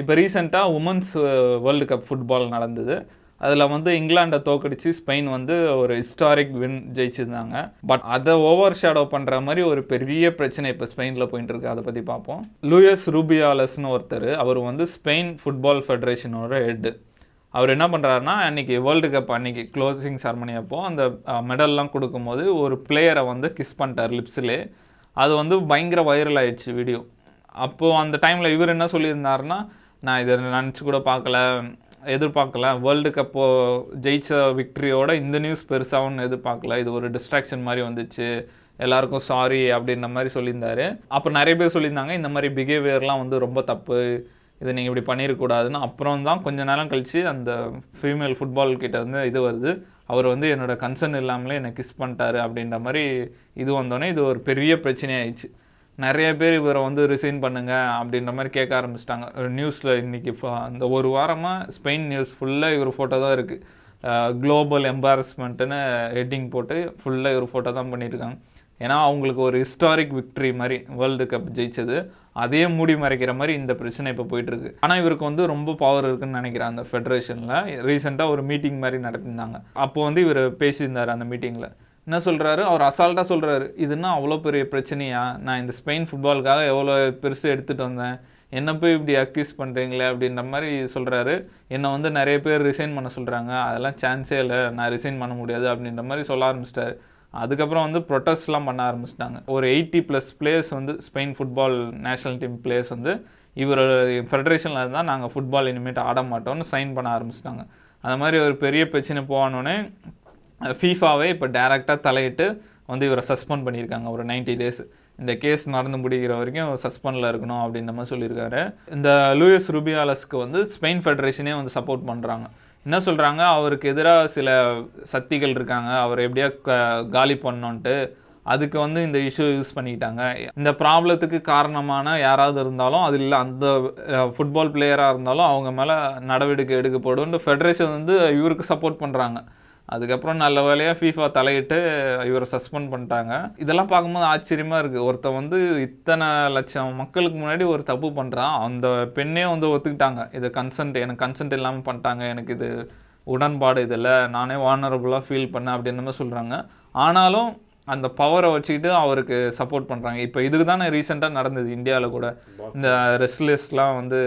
[0.00, 1.08] இப்போ ரீசெண்டாக women's
[1.62, 2.96] world cup football நடந்தது.
[3.40, 7.56] அதில் வந்து இங்கிலாண்டை தோக்கடிச்சு ஸ்பெயின் வந்து ஒரு ஹிஸ்டாரிக் வின் ஜெயிச்சிருந்தாங்க.
[7.90, 11.72] பட் அதை ஓவர் ஷேடோ பண்ணுற மாதிரி ஒரு பெரிய பிரச்சனை இப்போ ஸ்பெயினில் போயிட்டு இருக்கு.
[11.72, 12.42] அதை பற்றி பார்ப்போம்.
[12.72, 16.92] லூயஸ் ரூபியாலஸ்னு ஒருத்தர் அவர் வந்து ஸ்பெயின் ஃபுட்பால் ஃபெடரேஷனோட ஹெட்டு
[17.54, 21.04] அவர் என்ன பண்ணுறாருனா அன்றைக்கி வேர்ல்டு கப் அன்றைக்கி க்ளோசிங் செரமனி அப்போ அந்த
[21.50, 24.60] மெடல்லாம் கொடுக்கும்போது ஒரு பிளேயரை வந்து கிஸ் பண்ணிட்டார் லிப்ஸ்லே
[25.16, 27.00] அது வந்து பயங்கர வைரல் ஆயிடுச்சு வீடியோ
[27.66, 29.56] அப்போது அந்த டைமில் இவர் என்ன சொல்லியிருந்தாருன்னா
[30.06, 31.38] நான் இதை நினச்சி கூட பார்க்கல
[32.14, 32.66] எதிர்பார்க்கல.
[32.84, 33.44] வேர்ல்டு கப்போ
[34.04, 36.78] ஜெயிச்ச விக்ட்ரியோட இந்த நியூஸ் பெருசாகவும் எதிர்பார்க்கல.
[36.82, 38.28] இது ஒரு டிஸ்ட்ராக்ஷன் மாதிரி வந்துச்சு.
[38.84, 40.86] எல்லாருக்கும் சாரி அப்படின்ற மாதிரி சொல்லியிருந்தாரு.
[41.16, 43.98] அப்புறம் நிறைய பேர் சொல்லியிருந்தாங்க இந்த மாதிரி பிஹேவியர்லாம் வந்து ரொம்ப தப்பு.
[44.62, 47.50] இதை நீங்கள் இப்படி பண்ணிடக்கூடாதுன்னு அப்புறம் தான் கொஞ்ச நேரம் கழித்து அந்த
[48.00, 49.70] ஃபீமேல் ஃபுட்பால் இருந்து இது வருது.
[50.12, 53.04] அவர் வந்து என்னோடய கன்சர்ன் இல்லாமலே என்னை கிஸ் பண்ணிட்டாரு அப்படின்ற மாதிரி
[53.62, 55.48] இது வந்தோடனே இது ஒரு பெரிய பிரச்சனையாயிடுச்சு.
[56.04, 59.26] நிறைய பேர் இவரை வந்து ரிசைன் பண்ணுங்க அப்படின்ற மாதிரி கேட்க ஆரம்பிச்சிட்டாங்க.
[59.58, 60.32] நியூஸில் இன்றைக்கி
[60.66, 63.64] அந்த ஒரு வாரமாக ஸ்பெயின் நியூஸ் ஃபுல்லாக இவர் ஃபோட்டோ தான் இருக்குது
[64.42, 65.80] குளோபல் எம்பாரஸ்மெண்ட்டுன்னு
[66.18, 68.38] ஹெட்டிங் போட்டு ஃபுல்லாக இவர் ஃபோட்டோ தான் பண்ணியிருக்காங்க
[68.84, 71.96] ஏன்னா அவங்களுக்கு ஒரு ஹிஸ்டாரிக் விக்ட்ரி மாதிரி வேர்ல்டு கப் ஜெயிச்சது.
[72.42, 74.70] அதே மூடி மறைக்கிற மாதிரி இந்த பிரச்சனை இப்போ போயிட்டுருக்கு.
[74.84, 77.56] ஆனால் இவருக்கு வந்து ரொம்ப பவர் இருக்குன்னு நினைக்கிறேன் அந்த ஃபெடரேஷனில்
[77.88, 79.58] ரீசெண்டாக ஒரு மீட்டிங் மாதிரி நடத்தியிருந்தாங்க.
[79.84, 81.70] அப்போது வந்து இவர் பேசியிருந்தார் அந்த மீட்டிங்கில்
[82.06, 85.22] என்ன சொல்கிறாரு அவர் அசால்ட்டாக சொல்கிறாரு இதுன்னா அவ்வளோ பெரிய பிரச்சனையா?
[85.46, 88.16] நான் இந்த ஸ்பெயின் ஃபுட்பாலுக்காக எவ்வளோ பெருசு எடுத்துகிட்டு வந்தேன்.
[88.58, 91.34] என்ன போய் இப்படி அக்யூஸ் பண்ணுறீங்களே அப்படின்ற மாதிரி சொல்கிறாரு
[91.74, 94.58] என்னை வந்து நிறைய பேர் ரிசைன் பண்ண சொல்கிறாங்க அதெல்லாம் சான்ஸே இல்லை.
[94.78, 96.94] நான் ரிசைன் பண்ண முடியாது அப்படின்ற மாதிரி சொல்ல ஆரம்பிச்சிட்டாரு.
[97.42, 99.38] அதுக்கப்புறம் வந்து ப்ரொட்டஸ்ட்லாம் பண்ண ஆரம்பிச்சிட்டாங்க.
[99.56, 103.12] ஒரு எயிட்டி ப்ளஸ் பிளேயர்ஸ் வந்து Spain football national team players வந்து
[103.64, 103.84] இவர்
[104.30, 107.62] ஃபெடரேஷனில் இருந்தால் நாங்கள் ஃபுட்பால் இனிமேட்டு ஆட மாட்டோம்னு சைன் பண்ண ஆரம்பிச்சிட்டாங்க.
[108.04, 109.76] அந்த மாதிரி ஒரு பெரிய பிரச்சனை போவானோடனே
[110.80, 112.46] ஃபீஃபாவே இப்போ டேரெக்டாக தலையிட்டு
[112.92, 114.08] வந்து இவரை சஸ்பெண்ட் பண்ணியிருக்காங்க.
[114.14, 114.80] ஒரு நைன்டி டேஸ்
[115.22, 118.60] இந்த கேஸ் நடந்து முடிகிற வரைக்கும் சஸ்பெண்டில் இருக்கணும் அப்படின்ற மாதிரி சொல்லியிருக்காரு.
[118.96, 122.46] இந்த லூயஸ் ருபியாலஸ்க்கு வந்து ஸ்பெயின் ஃபெடரேஷனே வந்து சப்போர்ட் பண்ணுறாங்க
[122.86, 124.48] என்ன சொல்கிறாங்க அவருக்கு எதிராக சில
[125.12, 125.90] சக்திகள் இருக்காங்க.
[126.04, 126.48] அவர் எப்படியா
[127.16, 127.94] காலி பண்ணோன்ட்டு
[128.52, 130.22] அதுக்கு வந்து இந்த இஷ்யூ யூஸ் பண்ணிக்கிட்டாங்க.
[130.60, 133.66] இந்த ப்ராப்ளத்துக்கு காரணமான யாராவது இருந்தாலும் அது இல்லை அந்த
[134.36, 135.96] ஃபுட்பால் பிளேயராக இருந்தாலும் அவங்க மேலே
[136.30, 139.40] நடவடிக்கை எடுக்கப்படும் ஃபெடரேஷன் வந்து இவருக்கு சப்போர்ட் பண்ணுறாங்க
[139.94, 141.78] அதுக்கப்புறம் நல்ல வேலையாக ஃபீஃபா தலையிட்டு
[142.30, 143.32] இவரை சஸ்பெண்ட் பண்ணிட்டாங்க.
[143.62, 149.44] இதெல்லாம் பார்க்கும்போது ஆச்சரியமாக இருக்குது ஒருத்தன் வந்து இத்தனை லட்சம் மக்களுக்கு முன்னாடி ஒரு தப்பு பண்ணுறான் அந்த பெண்ணே
[149.52, 150.22] வந்து ஒத்துக்கிட்டாங்க.
[150.38, 152.22] இது கன்சன்ட் எனக்கு கன்சென்ட் இல்லாமல் பண்ணிட்டாங்க.
[152.34, 152.68] எனக்கு இது
[153.34, 156.54] உடன்பாடு இதில் நானே வானரபுளாக ஃபீல் பண்ணேன் அப்படின்ற மாதிரி சொல்கிறாங்க
[157.06, 157.50] ஆனாலும்
[157.92, 162.26] அந்த பவரை வச்சுக்கிட்டு அவருக்கு சப்போர்ட் பண்ணுறாங்க இப்போ இதுக்கு தானே ரீசெண்டாக நடந்தது இந்தியாவில் கூட.
[162.76, 162.88] இந்த
[163.22, 164.18] ரெஸ்ட்லெஸ்லாம் வந்து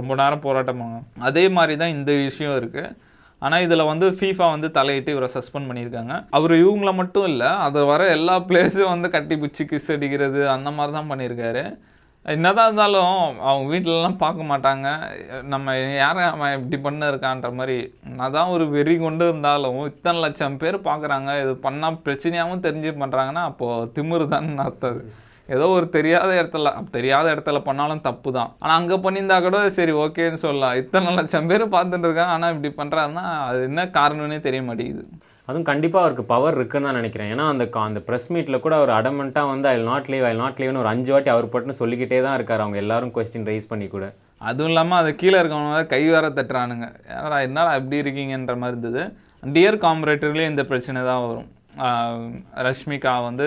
[0.00, 2.94] ரொம்ப நேரம் போராட்டமாக அதே மாதிரி தான் இந்த விஷயம் இருக்குது
[3.44, 6.14] ஆனால் இதில் வந்து ஃபீஃபா வந்து தலையிட்டு இவரை சஸ்பெண்ட் பண்ணியிருக்காங்க.
[6.36, 10.94] அவர் இவங்கள மட்டும் இல்லை அது வர எல்லா பிளேஸும் வந்து கட்டி பிடிச்சி கிஸ் அடிக்கிறது அந்த மாதிரி
[10.98, 11.64] தான் பண்ணியிருக்காரு.
[12.34, 13.12] என்னதான் இருந்தாலும்
[13.48, 14.86] அவங்க வீட்டிலலாம் பார்க்க மாட்டாங்க.
[15.52, 17.76] நம்ம யாரை அவன் இப்படி பண்ண இருக்கான்ற மாதிரி.
[18.26, 21.30] அதான் ஒரு வெறி கொண்டு இருந்தாலும் இத்தனை லட்சம் பேர் பார்க்குறாங்க.
[21.42, 25.00] இது பண்ணால் பிரச்சனையாகவும் தெரிஞ்சு பண்ணுறாங்கன்னா அப்போது திமிரு தான் அர்த்தம்
[25.54, 30.40] ஏதோ ஒரு தெரியாத இடத்துல தெரியாத இடத்துல பண்ணாலும் தப்பு தான் ஆனால் அங்கே பண்ணியிருந்தா கூட சரி ஓகேன்னு
[30.44, 30.76] சொல்லலாம்.
[30.80, 32.34] இத்தனை லட்சம் பேர் பார்த்துட்டு இருக்காங்க.
[32.36, 35.04] ஆனால் இப்படி பண்ணுறாருன்னா அது என்ன காரணம்னே தெரிய மாட்டேங்குது.
[35.48, 37.30] அதுவும் கண்டிப்பாக அவருக்கு பவர் இருக்குன்னு தான் நினைக்கிறேன்.
[37.34, 40.82] ஏன்னா அந்த அந்த ப்ரெஸ் மீட்டில் கூட அவர் அடமெண்ட்டாக வந்து I not leave I not லீவ்னு
[40.82, 42.64] ஒரு அஞ்சு வாட்டி அவர் பட்டுன்னு சொல்லிக்கிட்டே தான் இருக்கார்.
[42.64, 44.06] அவங்க எல்லாரும் கொஸ்டின் ரைஸ் பண்ணி கூட.
[44.48, 46.88] அதுவும் இல்லாமல் அது கீழே இருக்கவங்க கை வேற தட்டுறானுங்க.
[47.18, 49.04] ஏன்னா என்னடா எப்படி இருக்கீங்கன்ற மாதிரி இருந்தது?
[49.54, 51.48] டியர் காம்பரேட்டர்லேயே இந்த பிரச்சனை தான் வரும்.
[52.66, 53.46] ரஷ்மிகா வந்து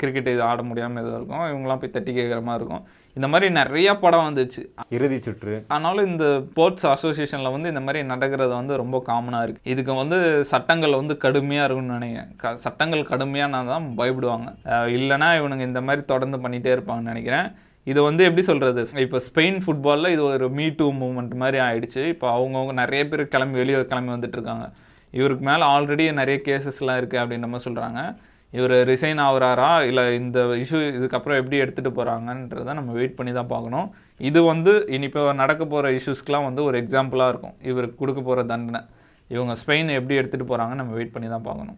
[0.00, 1.44] கிரிக்கெட் இது ஆட முடியாமல் எதுவும் இருக்கும்.
[1.52, 2.86] இவங்களாம் போய் தட்டி கேட்குற மாதிரி இருக்கும்.
[3.18, 4.62] இந்த மாதிரி நிறைய படம் வந்துச்சு.
[4.96, 5.54] இறுதி சுற்று.
[5.74, 10.18] ஆனாலும் இந்த ஸ்போர்ட்ஸ் அசோசியேஷனில் வந்து இந்த மாதிரி நடக்கிறது வந்து ரொம்ப காமனாக இருக்குது இதுக்கு வந்து
[10.52, 12.60] சட்டங்கள் வந்து கடுமையாக இருக்கும்னு நினைக்கிறேன்.
[12.64, 14.50] சட்டங்கள் கடுமையானா தான் பயப்படுவாங்க.
[14.98, 17.48] இல்லைனா இவனுங்க இந்த மாதிரி தொடர்ந்து பண்ணிகிட்டே இருப்பாங்கன்னு நினைக்கிறேன்.
[17.92, 22.02] இது வந்து எப்படி சொல்கிறது இப்போ ஸ்பெயின் ஃபுட்பாலில் இது ஒரு மீ டூ மூமெண்ட் மாதிரி ஆயிடுச்சு.
[22.14, 24.66] இப்போ அவங்கவுங்க நிறைய பேர் கிளம்பி வெளியே கிளம்பி வந்துட்டு இருக்காங்க.
[25.10, 28.00] இவருக்கு மேலே ஆல்ரெடி நிறைய கேசஸ்லாம் இருக்குது அப்படின்ற மாதிரி சொல்கிறாங்க
[28.52, 29.70] இவர் ரிசைன் ஆகுறாரா?
[29.88, 33.88] இல்லை இந்த இஷ்யூ இதுக்கப்புறம் எப்படி எடுத்துகிட்டு போகிறாங்கன்றத நம்ம வெயிட் பண்ணி தான் பார்க்கணும்.
[34.28, 37.56] இது வந்து இனி இப்போ நடக்க போகிற இஷ்யூஸ்க்கெலாம் வந்து ஒரு எக்ஸாம்பிளாக இருக்கும்.
[37.70, 38.80] இவருக்கு கொடுக்க போகிற தண்டனை.
[39.34, 41.76] இவங்க ஸ்பெயின் எப்படி எடுத்துகிட்டு போகிறாங்கன்னு நம்ம வெயிட் பண்ணி தான் பார்க்கணும்.